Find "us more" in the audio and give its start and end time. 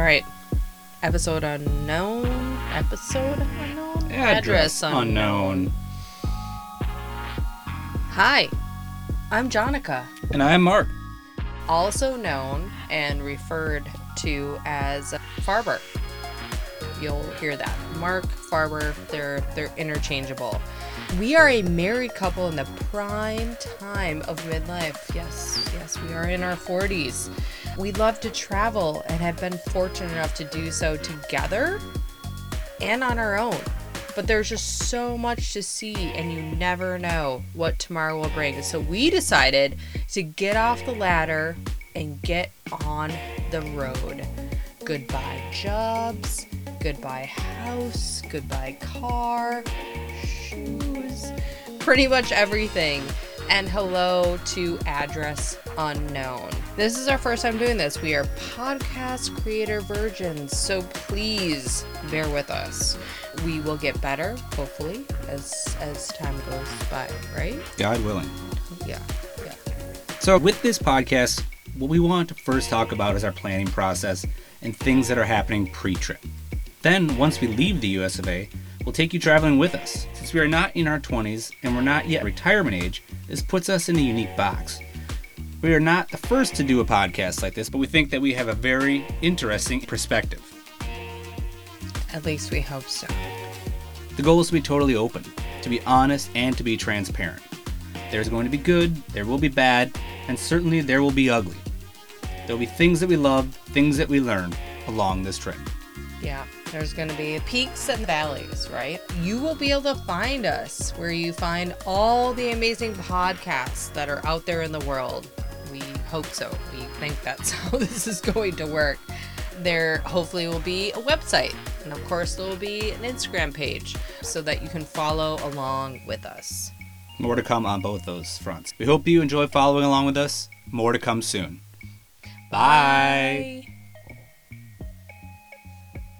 126.24-127.36, 130.16-130.92